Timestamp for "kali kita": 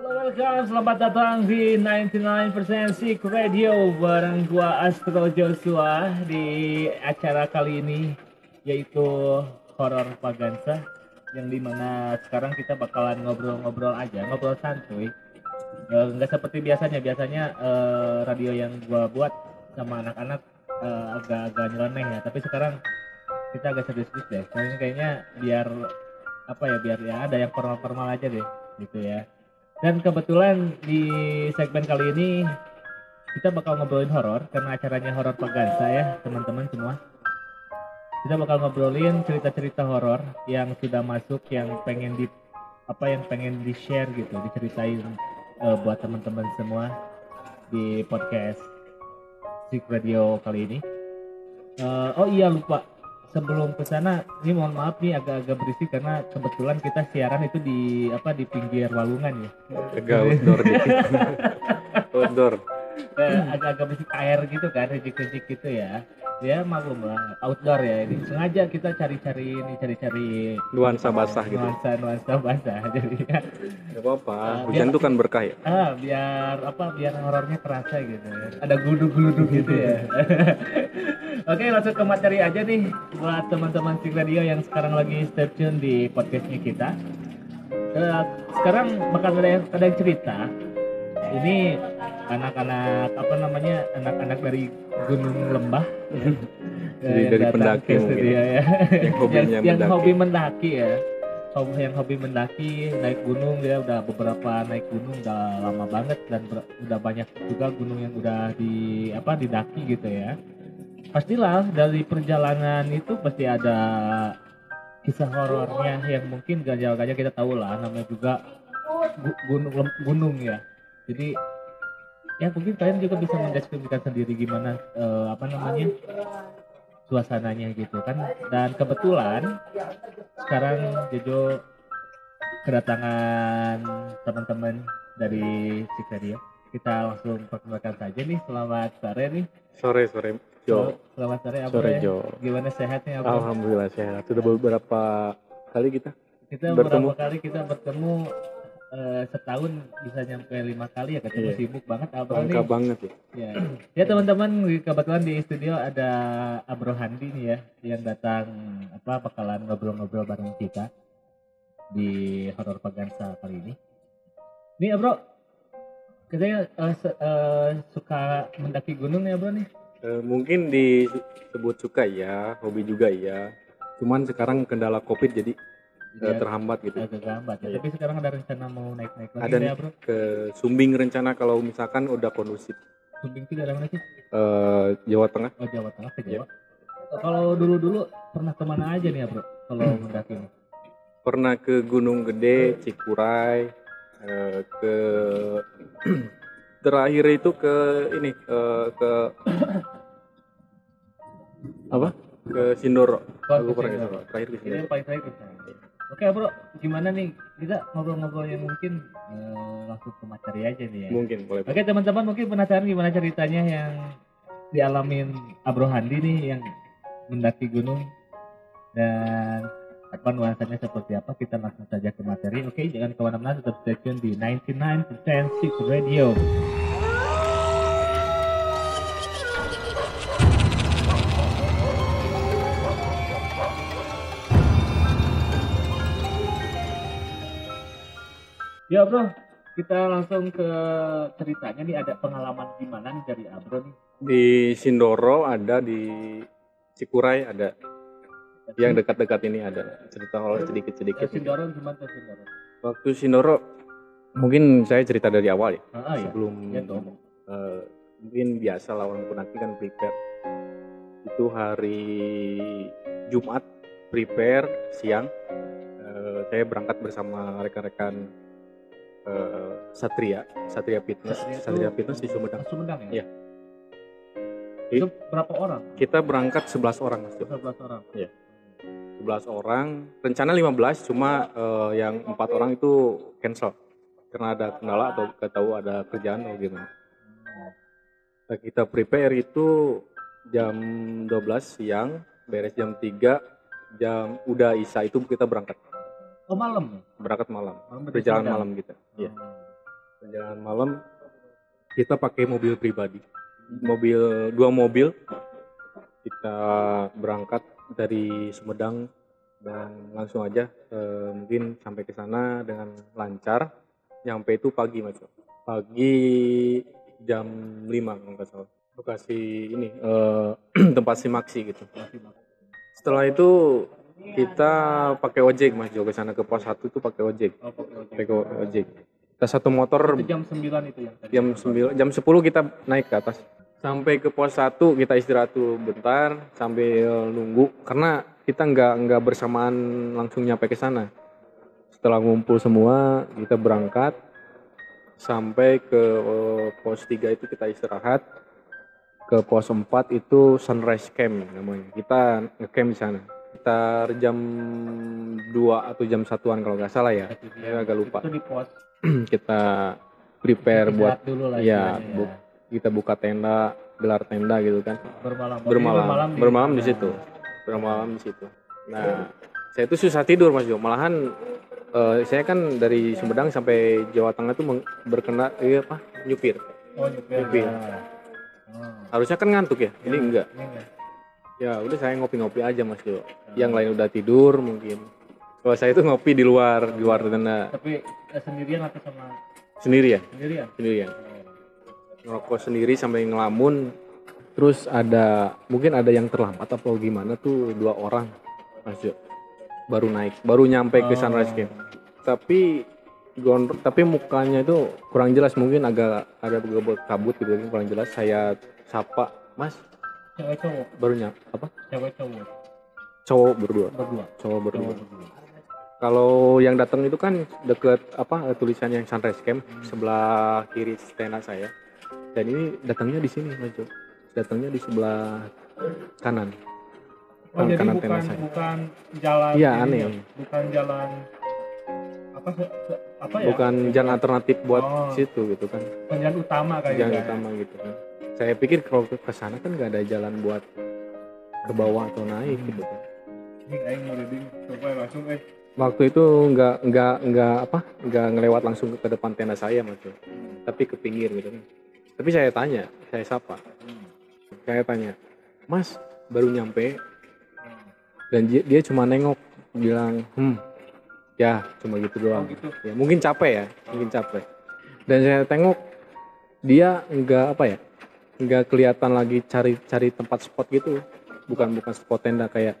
145.72-146.12, 147.16-147.60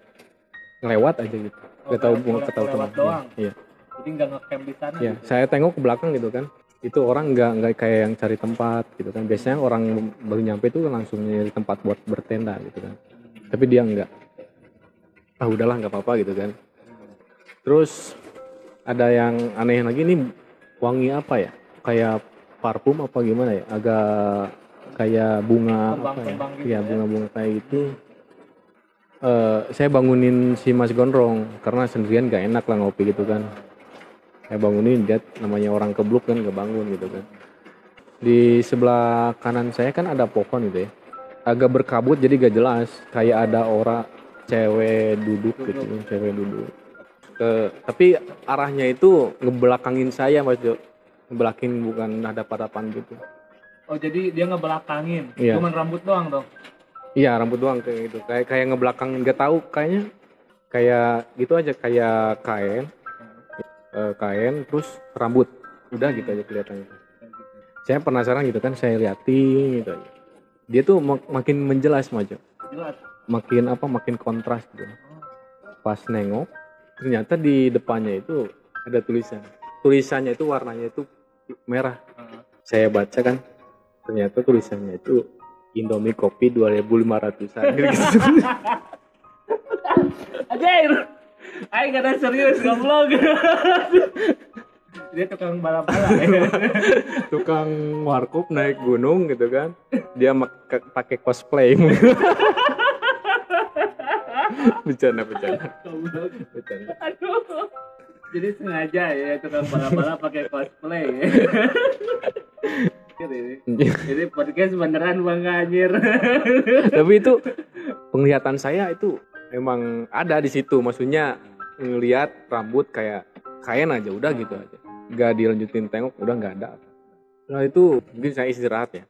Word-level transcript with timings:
ngelewat 0.80 1.20
aja 1.20 1.36
gitu. 1.36 1.58
Oh, 1.84 1.92
nggak 1.92 2.00
tahu 2.00 2.14
mau 2.16 2.24
lewat- 2.24 2.46
ketahui 2.48 2.68
lewat 2.68 2.72
ke 2.72 2.78
mana 2.80 2.96
doang. 2.96 3.24
iya. 3.36 3.52
Jadi 4.00 4.08
nggak 4.16 4.28
ngecamp 4.32 4.62
di 4.64 4.74
sana. 4.80 4.96
iya 5.04 5.12
gitu. 5.12 5.26
saya 5.28 5.44
tengok 5.44 5.72
ke 5.76 5.80
belakang 5.84 6.10
gitu 6.16 6.28
kan. 6.32 6.44
Itu 6.80 6.98
orang 7.04 7.36
nggak 7.36 7.50
nggak 7.60 7.72
kayak 7.76 7.98
yang 8.08 8.14
cari 8.16 8.36
tempat 8.40 8.84
gitu 8.96 9.10
kan. 9.12 9.22
Biasanya 9.28 9.56
orang 9.60 9.82
baru 10.24 10.40
nyampe 10.40 10.66
itu 10.72 10.80
langsung 10.88 11.20
nyari 11.20 11.52
tempat 11.52 11.76
buat 11.84 11.98
bertenda 12.08 12.56
gitu 12.64 12.78
kan. 12.80 12.94
Tapi 13.52 13.64
dia 13.68 13.82
nggak. 13.84 14.08
Ah 15.40 15.48
udahlah 15.48 15.76
nggak 15.76 15.92
apa-apa 15.92 16.12
gitu 16.24 16.32
kan. 16.32 16.50
Terus 17.60 18.16
ada 18.88 19.12
yang 19.12 19.36
aneh 19.60 19.84
lagi 19.84 20.00
ini 20.00 20.14
wangi 20.80 21.12
apa 21.12 21.34
ya? 21.36 21.50
Kayak 21.84 22.24
parfum 22.64 23.04
apa 23.04 23.18
gimana 23.20 23.52
ya? 23.60 23.64
Agak 23.68 24.56
kayak 25.00 25.40
bunga 25.48 25.96
apa 25.96 26.20
ya? 26.20 26.36
gitu 26.36 26.68
iya 26.68 26.76
ya. 26.76 26.84
bunga-bunga 26.84 27.28
kayak 27.32 27.50
gitu. 27.64 27.80
Eh, 29.20 29.60
saya 29.72 29.88
bangunin 29.88 30.56
si 30.60 30.76
Mas 30.76 30.92
Gondrong 30.92 31.60
karena 31.64 31.88
sendirian 31.88 32.28
gak 32.28 32.44
enak 32.44 32.64
lah 32.68 32.76
ngopi 32.84 33.08
gitu 33.08 33.24
kan. 33.24 33.40
Saya 34.44 34.60
bangunin 34.60 35.08
dia 35.08 35.20
namanya 35.40 35.72
orang 35.72 35.96
kebluk 35.96 36.28
kan 36.28 36.44
gak 36.44 36.56
bangun 36.56 36.84
gitu 36.92 37.08
kan. 37.08 37.24
Di 38.20 38.60
sebelah 38.60 39.32
kanan 39.40 39.72
saya 39.72 39.92
kan 39.92 40.04
ada 40.08 40.28
pohon 40.28 40.68
gitu 40.68 40.84
ya. 40.84 40.90
Agak 41.48 41.80
berkabut 41.80 42.20
jadi 42.20 42.48
gak 42.48 42.54
jelas. 42.56 42.88
Kayak 43.08 43.48
ada 43.48 43.64
orang 43.64 44.04
cewek 44.48 45.16
duduk 45.24 45.56
gitu 45.64 45.84
cewek 46.12 46.32
duduk. 46.36 46.68
Ke- 47.40 47.72
tapi 47.88 48.20
arahnya 48.44 48.88
itu 48.92 49.32
ngebelakangin 49.40 50.12
saya 50.12 50.44
mas 50.44 50.60
Jo. 50.60 50.76
Ngebelakangin 51.28 51.72
bukan 51.84 52.10
ada 52.24 52.44
hadapan 52.44 52.92
gitu 52.92 53.16
Oh 53.90 53.98
jadi 53.98 54.30
dia 54.30 54.46
ngebelakangin. 54.46 55.34
Iya. 55.34 55.58
Cuman 55.58 55.72
rambut 55.74 56.00
doang 56.06 56.30
dong. 56.30 56.46
iya 57.10 57.34
rambut 57.34 57.58
doang 57.58 57.82
kayak 57.82 58.06
gitu. 58.06 58.22
Kayak 58.22 58.46
kayak 58.46 58.64
ngebelakangin 58.70 59.26
gak 59.26 59.40
tahu 59.42 59.56
kayaknya 59.66 60.02
kayak 60.70 61.26
gitu 61.34 61.52
aja 61.58 61.72
kayak 61.74 62.38
kain. 62.46 62.84
Eh, 63.90 64.12
kain 64.14 64.54
terus 64.62 64.86
rambut. 65.12 65.50
Udah 65.90 66.14
gitu 66.14 66.30
aja 66.30 66.42
kelihatannya. 66.46 66.86
Saya 67.82 67.98
penasaran 67.98 68.46
gitu 68.46 68.62
kan 68.62 68.78
saya 68.78 68.94
liatin 68.94 69.82
gitu 69.82 69.90
aja. 69.90 70.08
Dia 70.70 70.82
tuh 70.86 71.02
mak- 71.02 71.26
makin 71.26 71.66
menjelas 71.66 72.14
maju 72.14 72.38
Jelas. 72.70 72.94
makin 73.26 73.66
apa 73.66 73.90
makin 73.90 74.14
kontras 74.14 74.62
gitu. 74.70 74.86
Pas 75.82 75.98
nengok 76.06 76.46
ternyata 76.94 77.34
di 77.34 77.74
depannya 77.74 78.22
itu 78.22 78.46
ada 78.86 79.02
tulisan. 79.02 79.42
Tulisannya 79.82 80.38
itu 80.38 80.46
warnanya 80.46 80.94
itu 80.94 81.02
merah. 81.66 81.98
Saya 82.62 82.86
baca 82.86 83.18
kan 83.18 83.42
ternyata 84.10 84.42
tulisannya 84.42 84.98
itu 84.98 85.22
Indomie 85.78 86.18
kopi 86.18 86.50
2500an 86.50 87.62
gitu 87.78 87.94
Ajair. 90.50 91.06
Aing 91.70 91.94
gak 91.94 92.02
ada 92.02 92.18
serius 92.18 92.58
goblok. 92.58 93.14
dia 95.14 95.26
tukang 95.30 95.62
balap-balap. 95.62 96.10
ya. 96.18 96.42
tukang 97.34 97.70
warkop 98.02 98.50
naik 98.50 98.82
gunung 98.82 99.30
gitu 99.30 99.46
kan 99.46 99.78
dia 100.18 100.34
pakai 100.94 101.18
cosplay 101.18 101.74
bercanda 104.86 105.22
bercanda 105.22 105.70
bercanda 106.50 106.92
Aduh. 106.98 107.70
Jadi 108.30 108.48
sengaja 108.58 109.04
ya 109.10 109.42
tukang 109.42 109.66
balap-balap 109.66 110.18
pakai 110.22 110.46
cosplay. 110.46 111.06
Jadi 114.06 114.22
podcast 114.28 114.72
beneran 114.74 115.22
bang 115.22 115.42
anjir. 115.46 115.90
tapi 116.98 117.12
itu 117.22 117.32
penglihatan 118.10 118.56
saya 118.58 118.90
itu 118.90 119.16
memang 119.54 120.10
ada 120.10 120.38
di 120.42 120.50
situ 120.50 120.78
maksudnya 120.82 121.38
ngelihat 121.80 122.50
rambut 122.50 122.90
kayak 122.92 123.26
kain 123.64 123.90
aja 123.90 124.10
udah 124.12 124.30
gitu 124.36 124.54
aja 124.54 124.78
nggak 125.10 125.32
dilanjutin 125.34 125.90
tengok 125.90 126.14
udah 126.22 126.34
nggak 126.38 126.54
ada 126.60 126.78
Nah 127.50 127.66
itu 127.66 127.98
mungkin 128.14 128.30
saya 128.30 128.46
istirahat 128.46 128.94
ya. 128.94 129.04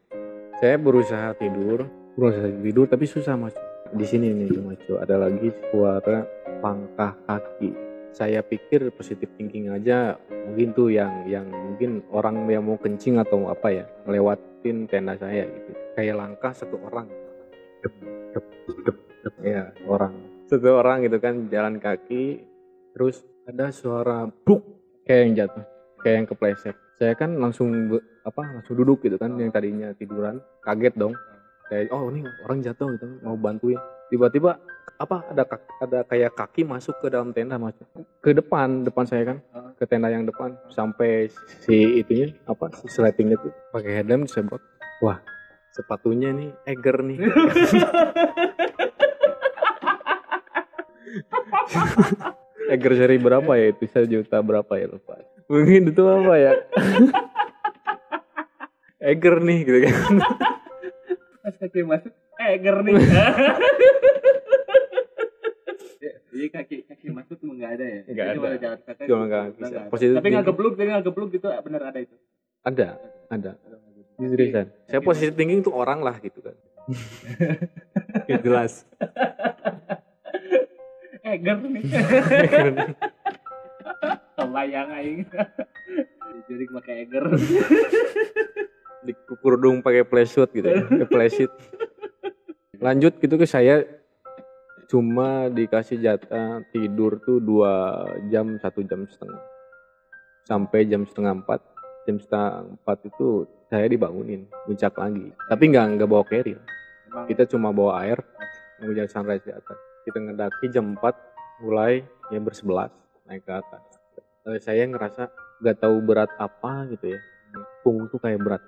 Saya 0.65 0.81
berusaha 0.81 1.37
tidur, 1.37 1.85
berusaha 2.17 2.49
tidur 2.49 2.89
tapi 2.89 3.05
susah 3.05 3.37
mas. 3.37 3.53
Di 3.93 4.09
sini 4.09 4.33
nih 4.33 4.57
mas, 4.65 4.81
ada 4.97 5.29
lagi 5.29 5.53
suara 5.69 6.25
pangkah 6.65 7.13
kaki. 7.29 7.90
Saya 8.11 8.43
pikir 8.43 8.91
positive 8.91 9.31
thinking 9.39 9.71
aja 9.71 10.19
mungkin 10.31 10.75
tuh 10.75 10.91
yang 10.91 11.25
yang 11.31 11.47
mungkin 11.47 12.03
orang 12.11 12.47
yang 12.51 12.67
mau 12.67 12.77
kencing 12.77 13.23
atau 13.23 13.47
apa 13.47 13.71
ya 13.71 13.85
ngelewatin 14.07 14.91
tenda 14.91 15.15
saya 15.15 15.47
gitu. 15.47 15.71
Kayak 15.95 16.17
langkah 16.19 16.53
satu 16.53 16.77
orang. 16.91 17.07
Dep, 17.81 17.95
dep, 18.35 18.45
dep, 18.85 18.97
dep. 19.25 19.35
Ya 19.47 19.71
orang 19.87 20.31
satu 20.51 20.83
orang 20.83 21.07
gitu 21.07 21.23
kan 21.23 21.47
jalan 21.47 21.79
kaki 21.79 22.43
terus 22.91 23.23
ada 23.47 23.71
suara 23.71 24.27
buk 24.27 24.67
kayak 25.07 25.21
yang 25.23 25.33
jatuh 25.47 25.65
kayak 26.03 26.17
yang 26.19 26.27
kepleset 26.27 26.77
saya 26.99 27.15
kan 27.15 27.39
langsung 27.39 27.71
apa 28.27 28.43
langsung 28.59 28.75
duduk 28.75 29.07
gitu 29.07 29.15
kan 29.15 29.39
yang 29.39 29.55
tadinya 29.55 29.95
tiduran 29.95 30.43
kaget 30.67 30.99
dong 30.99 31.15
kayak 31.71 31.95
oh 31.95 32.11
ini 32.11 32.27
orang 32.43 32.59
jatuh 32.61 32.91
gitu 32.99 33.07
mau 33.23 33.39
bantuin. 33.39 33.79
Tiba-tiba 34.11 34.59
apa 34.99 35.23
ada 35.31 35.47
kak- 35.47 35.71
ada 35.79 36.03
kayak 36.03 36.35
kaki 36.35 36.67
masuk 36.67 36.99
ke 36.99 37.07
dalam 37.09 37.31
tenda 37.31 37.57
mas. 37.57 37.79
Ke 38.19 38.35
depan 38.35 38.83
depan 38.83 39.07
saya 39.07 39.23
kan 39.23 39.39
ke 39.79 39.87
tenda 39.87 40.11
yang 40.11 40.27
depan. 40.27 40.59
Sampai 40.75 41.31
si 41.63 42.03
itunya 42.03 42.35
apa 42.45 42.75
si 42.75 42.91
sletingnya 42.91 43.39
tuh. 43.39 43.55
Pakai 43.71 44.03
headlamp 44.03 44.27
disebut. 44.27 44.59
Wah 45.01 45.23
sepatunya 45.71 46.35
nih 46.35 46.51
eger 46.67 47.07
nih. 47.07 47.19
Eger 52.71 52.93
seri 52.95 53.19
berapa 53.19 53.51
ya? 53.59 53.75
Itu 53.75 53.83
sejuta 53.91 54.39
berapa 54.47 54.71
ya? 54.79 54.87
Lupa. 54.87 55.19
Mungkin 55.51 55.91
itu 55.91 56.03
apa 56.07 56.35
ya? 56.39 56.53
Eger 59.11 59.43
nih 59.43 59.59
gitu 59.67 59.79
kan 59.91 59.95
kaki 61.61 61.81
masuk, 61.85 62.13
eger 62.41 62.77
nih. 62.81 62.95
Jadi 66.33 66.47
kaki 66.57 66.77
kaki 66.89 67.07
masuk 67.13 67.37
tuh 67.37 67.53
nggak 67.53 67.71
ada 67.77 67.85
ya? 67.85 68.01
Nggak 68.09 68.27
ada. 68.33 68.49
jalan 68.57 68.81
kaki. 68.81 69.03
Cuma 69.05 69.25
nggak 69.29 69.45
bisa. 69.61 69.77
ada. 69.77 69.81
Positif 69.93 70.15
Tapi 70.17 70.29
nggak 70.33 70.47
gebluk, 70.49 70.73
tapi 70.81 70.89
nggak 70.89 71.05
gebluk 71.05 71.29
gitu 71.37 71.47
benar 71.61 71.83
ada 71.93 71.99
itu. 72.01 72.17
ada 72.61 72.89
ada 73.33 73.57
Ini 74.21 74.27
seriusan 74.29 74.67
saya 74.85 75.01
positif 75.01 75.33
thinking 75.33 75.65
tuh 75.65 75.73
orang 75.73 76.05
lah 76.05 76.21
gitu 76.21 76.45
kan 76.45 76.53
ya 78.31 78.37
jelas 78.37 78.85
Eger 81.21 81.63
nih. 81.63 81.85
Kebayang 84.35 84.91
aing. 84.99 85.21
Jadi 86.49 86.65
pakai 86.75 86.95
eger. 87.07 87.25
Di 89.01 89.13
kerudung 89.41 89.81
pakai 89.81 90.05
flashlight 90.05 90.53
gitu 90.53 90.69
ya 90.69 90.85
pakai 91.11 91.49
lanjut 92.81 93.21
gitu 93.21 93.37
ke 93.37 93.45
saya 93.45 93.85
cuma 94.91 95.47
dikasih 95.47 96.03
jatah 96.03 96.67
tidur 96.75 97.23
tuh 97.23 97.39
dua 97.39 98.03
jam 98.27 98.59
satu 98.59 98.83
jam 98.83 99.07
setengah. 99.07 99.39
Sampai 100.43 100.83
jam 100.91 101.07
setengah 101.07 101.39
empat 101.39 101.63
jam 102.09 102.19
setengah 102.19 102.67
empat 102.75 102.99
itu 103.07 103.47
saya 103.71 103.87
dibangunin 103.87 104.51
puncak 104.67 104.99
lagi. 104.99 105.31
Tapi 105.47 105.63
nggak 105.71 105.87
nggak 105.95 106.11
bawa 106.11 106.27
carrier. 106.27 106.59
Kita 107.31 107.47
cuma 107.47 107.71
bawa 107.71 108.03
air 108.03 108.19
mengejar 108.83 109.07
sunrise 109.07 109.47
di 109.47 109.55
atas. 109.55 109.79
Kita 110.03 110.19
ngedaki 110.19 110.67
jam 110.75 110.99
4 110.99 111.63
mulai 111.63 112.03
ya 112.35 112.41
bersebelas 112.43 112.91
naik 113.31 113.47
ke 113.47 113.53
atas. 113.53 113.83
Eh, 114.49 114.59
saya 114.59 114.89
ngerasa 114.91 115.31
nggak 115.63 115.77
tahu 115.87 116.03
berat 116.03 116.35
apa 116.35 116.91
gitu 116.91 117.15
ya. 117.15 117.21
Punggung 117.87 118.11
tuh 118.11 118.19
kayak 118.19 118.43
berat 118.43 118.63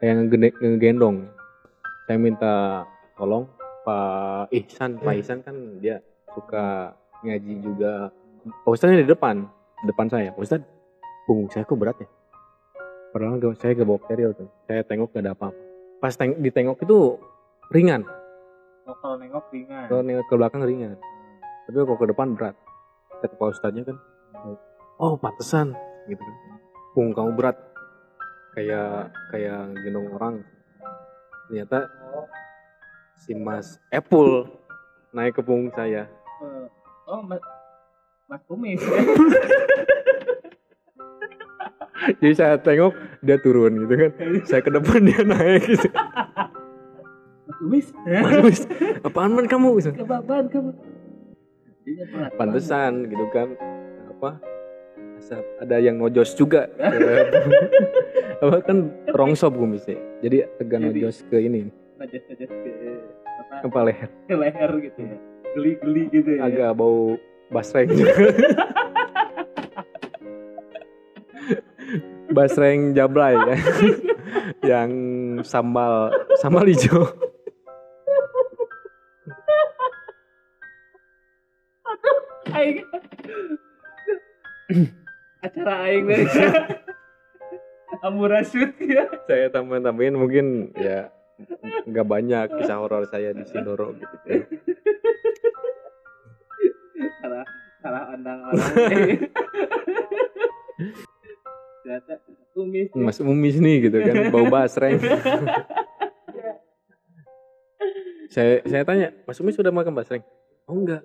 ngegene- 0.00 0.56
ngegendong. 0.56 1.16
Saya 2.06 2.18
minta 2.20 2.52
tolong 3.16 3.48
Pak 3.82 4.52
Ihsan. 4.52 5.00
Pak 5.00 5.14
Ihsan 5.18 5.40
kan 5.42 5.56
dia 5.80 5.98
suka 6.30 6.92
ngaji 7.22 7.52
juga. 7.62 8.10
Pak 8.46 8.70
Ustadznya 8.70 9.02
di 9.02 9.08
depan 9.08 9.42
depan 9.84 10.06
saya. 10.06 10.30
Pak 10.30 10.42
Ustadz 10.42 10.68
punggung 11.26 11.50
saya 11.50 11.66
kok 11.66 11.78
berat 11.78 11.96
ya? 11.98 12.08
Padahal 13.10 13.40
gak- 13.40 13.58
saya 13.58 13.72
gak 13.72 13.88
bawa 13.88 14.00
carrier 14.04 14.30
tuh. 14.36 14.48
Saya 14.68 14.84
tengok 14.84 15.10
gak 15.10 15.24
ada 15.24 15.32
apa-apa. 15.32 15.56
Pas 15.98 16.12
teng- 16.12 16.36
ditengok 16.36 16.78
itu 16.84 17.16
ringan. 17.72 18.04
Oh, 18.86 18.94
kalau 19.02 19.16
nengok 19.18 19.50
ringan. 19.50 19.88
kalau 19.90 20.02
nengok 20.04 20.26
ke 20.28 20.34
belakang 20.36 20.62
ringan. 20.62 20.94
Tapi 21.66 21.74
kalau 21.74 21.98
ke 21.98 22.06
depan 22.06 22.28
berat. 22.36 22.54
Kata 23.18 23.34
Pak 23.34 23.48
Ustadznya 23.50 23.82
kan 23.82 23.96
oh 25.00 25.16
pantesan. 25.16 25.72
gitu 26.06 26.22
kan. 26.22 26.36
Punggung 26.94 27.14
kamu 27.16 27.30
berat 27.34 27.56
kayak 28.56 29.12
kayak 29.28 29.68
gendong 29.84 30.08
orang 30.16 30.34
ternyata 31.46 31.84
si 33.20 33.36
Mas 33.36 33.76
Apple 33.92 34.48
naik 35.12 35.36
ke 35.36 35.42
punggung 35.44 35.68
saya 35.70 36.08
Eh, 36.40 36.66
Oh, 37.06 37.22
Mas 37.22 37.38
Mas 38.26 38.42
Kumis. 38.50 38.82
jadi 42.18 42.34
saya 42.34 42.54
tengok 42.58 42.92
dia 43.22 43.38
turun 43.38 43.86
gitu 43.86 43.94
kan 43.94 44.10
saya 44.42 44.60
ke 44.60 44.70
depan 44.72 45.00
dia 45.04 45.22
naik 45.22 45.62
gitu 45.64 45.88
Mas 47.46 47.56
Kumis. 47.56 47.86
Mas, 48.42 48.60
apaan 49.00 49.32
man 49.32 49.46
kamu 49.46 49.80
gitu. 49.80 49.90
Kebabaan 49.96 50.50
kamu. 50.50 50.76
Iya, 51.86 52.04
pantesan 52.34 53.06
gitu 53.06 53.30
kan 53.30 53.54
apa 54.10 54.42
ada 55.62 55.76
yang 55.78 55.96
nojos 55.96 56.34
juga 56.34 56.66
apa 58.46 58.62
kan 58.62 58.94
rongsop 59.10 59.58
kumisnya 59.58 59.98
jadi 60.22 60.46
nojos 60.62 61.26
ke 61.26 61.42
ini. 61.42 61.68
Najas-najas 61.98 62.50
ke 62.50 62.70
apa? 63.58 63.68
ke 63.68 63.80
leher. 63.82 64.10
Ke 64.28 64.34
leher 64.36 64.70
gitu 64.84 65.00
ya. 65.02 65.16
Geli-geli 65.56 66.02
gitu 66.12 66.30
ya. 66.36 66.40
agak 66.46 66.70
bau 66.78 67.16
basreng. 67.50 67.90
Basreng 72.36 72.92
jablay 72.92 73.32
ya. 73.32 73.56
Yang 74.76 74.90
sambal 75.48 76.12
sambal 76.42 76.68
hijau. 76.68 77.06
Aing. 82.52 82.84
Acara 85.40 85.74
aing 85.88 86.06
dari 88.06 88.14
amurasut 88.14 88.70
ya. 88.78 89.04
Saya 89.26 89.50
tambah 89.50 89.82
tambahin 89.82 90.14
mungkin 90.14 90.70
ya 90.78 91.10
nggak 91.84 92.06
banyak 92.06 92.46
kisah 92.56 92.78
horor 92.80 93.04
saya 93.10 93.34
di 93.34 93.44
Sindoro 93.44 93.92
gitu. 93.98 94.16
Ya. 94.24 94.40
salah 97.20 97.44
salah 97.84 98.02
andang 98.08 98.40
orang 98.40 98.72
ternyata 101.84 102.14
kumis 102.56 102.88
Mas 102.96 103.18
Umis 103.20 103.56
nih 103.60 103.76
gitu 103.90 103.98
kan 104.00 104.32
bau 104.32 104.46
basreng. 104.48 104.96
Saya 108.32 108.60
saya 108.64 108.82
tanya 108.84 109.12
Mas 109.28 109.38
Umis 109.40 109.56
sudah 109.56 109.72
makan 109.74 109.92
basreng? 109.92 110.24
Oh 110.64 110.76
enggak. 110.76 111.04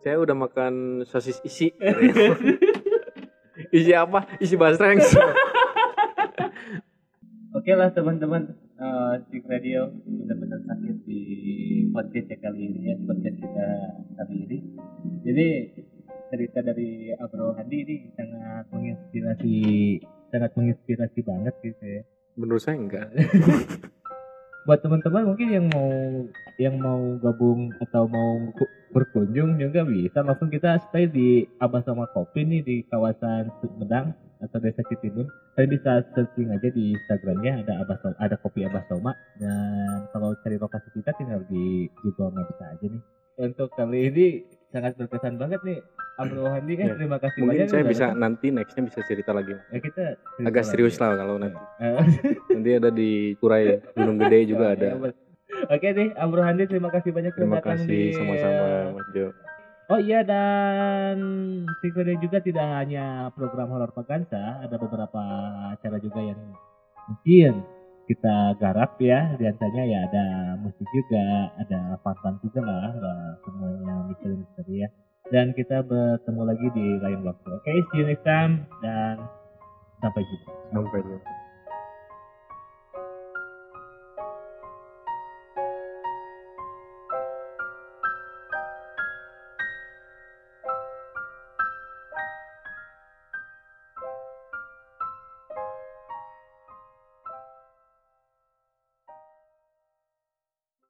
Saya 0.00 0.22
udah 0.22 0.36
makan 0.38 1.04
sosis 1.04 1.42
isi. 1.44 1.74
Isi 3.76 3.92
apa? 3.96 4.28
Isi 4.38 4.54
basreng 4.54 5.00
Oke 7.66 7.74
lah 7.74 7.90
teman-teman 7.90 8.46
Stick 9.26 9.42
Radio 9.50 9.90
benar-benar 10.06 10.62
sakit 10.70 11.02
di 11.02 11.18
podcast 11.90 12.30
ya 12.30 12.38
kali 12.38 12.62
ini 12.62 12.80
ya 12.86 12.96
podcast 13.02 13.36
kita 13.42 13.68
kali 14.14 14.36
ini. 14.46 14.58
Jadi 15.26 15.46
cerita 16.30 16.62
dari 16.62 17.10
Abro 17.18 17.58
Hadi 17.58 17.78
ini 17.82 17.96
sangat 18.14 18.70
menginspirasi 18.70 19.58
sangat 20.30 20.54
menginspirasi 20.54 21.18
banget 21.26 21.58
gitu 21.66 21.82
ya. 21.82 22.02
menurut 22.38 22.62
saya 22.62 22.78
enggak 22.78 23.10
Buat 24.70 24.86
teman-teman 24.86 25.34
mungkin 25.34 25.48
yang 25.50 25.66
mau 25.66 25.90
yang 26.62 26.78
mau 26.78 27.18
gabung 27.18 27.74
atau 27.82 28.06
mau 28.06 28.46
ku- 28.54 28.74
berkunjung 28.94 29.58
juga 29.58 29.82
bisa 29.82 30.22
langsung 30.22 30.54
kita 30.54 30.78
stay 30.86 31.10
di 31.10 31.42
Abah 31.58 31.82
sama 31.82 32.06
Kopi 32.14 32.46
nih 32.46 32.62
di 32.62 32.76
kawasan 32.86 33.50
Sumedang 33.58 34.14
atau 34.38 34.58
Desa 34.58 34.82
Citibun. 34.84 35.24
Kalian 35.52 35.70
bisa 35.70 35.90
searching 36.10 36.48
aja 36.48 36.68
di 36.68 36.92
Instagramnya 36.92 37.62
ada 37.62 37.80
Abah 37.80 37.96
Soma, 37.98 38.16
ada 38.18 38.36
kopi 38.36 38.62
Abah 38.62 38.84
Soma 38.86 39.12
dan 39.36 40.08
kalau 40.10 40.36
cari 40.38 40.56
lokasi 40.56 40.88
kita 40.92 41.10
tinggal 41.14 41.40
di 41.46 41.64
Google 42.00 42.32
Maps 42.32 42.56
aja 42.58 42.82
nih. 42.82 43.02
Untuk 43.36 43.68
kali 43.70 44.08
ini 44.08 44.26
sangat 44.70 44.96
berkesan 44.96 45.36
banget 45.36 45.60
nih 45.62 45.78
Abro 46.16 46.48
Handi 46.48 46.72
kan 46.74 46.86
Ya. 46.86 46.94
terima 46.96 47.18
kasih 47.18 47.38
mungkin 47.38 47.52
banyak 47.54 47.68
saya 47.68 47.84
bisa 47.84 48.06
datang. 48.06 48.18
nanti 48.18 48.46
nextnya 48.48 48.82
bisa 48.82 49.00
cerita 49.04 49.30
lagi 49.30 49.52
ya 49.52 49.78
kita 49.78 50.04
cerita 50.16 50.40
agak 50.42 50.62
lagi. 50.62 50.70
serius 50.72 50.96
lah 50.96 51.12
kalau 51.14 51.36
nanti 51.36 51.60
nanti 52.56 52.70
ada 52.72 52.88
di 52.88 53.10
Kurai 53.36 53.64
Gunung 53.92 54.16
Gede 54.18 54.38
juga 54.46 54.64
ada 54.74 54.88
Ya. 54.96 55.12
Oke 55.68 55.88
deh, 55.88 56.12
Abro 56.14 56.40
Handi 56.40 56.64
terima 56.64 56.88
kasih 56.88 57.12
banyak 57.12 57.32
terima 57.32 57.60
kasih 57.60 58.12
sama-sama 58.12 58.64
Mas 58.92 59.08
Jo 59.12 59.32
Oh 59.86 60.02
iya 60.02 60.26
dan 60.26 61.14
Tikode 61.78 62.18
juga 62.18 62.42
tidak 62.42 62.66
hanya 62.74 63.30
program 63.38 63.70
horor 63.70 63.94
Pagansa, 63.94 64.58
ada 64.58 64.74
beberapa 64.82 65.22
acara 65.78 66.02
juga 66.02 66.26
yang 66.26 66.42
mungkin 67.06 67.62
kita 68.10 68.58
garap 68.58 68.98
ya. 68.98 69.38
Biasanya 69.38 69.82
ya 69.86 69.98
ada 70.10 70.26
musik 70.58 70.86
juga 70.90 71.54
ada 71.54 72.02
fun 72.02 72.34
juga 72.42 72.66
lah 72.66 72.98
semuanya 73.46 74.10
misteri-misteri 74.10 74.74
ya. 74.82 74.88
Dan 75.30 75.54
kita 75.54 75.86
bertemu 75.86 76.42
lagi 76.42 76.66
di 76.74 76.86
lain 77.02 77.22
waktu 77.22 77.46
oke 77.46 77.70
see 77.70 78.02
you 78.02 78.10
next 78.10 78.26
time 78.26 78.66
dan 78.82 79.22
sampai 80.02 80.22
jumpa. 80.26 80.50
Sampai 80.74 81.02
jumpa 81.06 81.45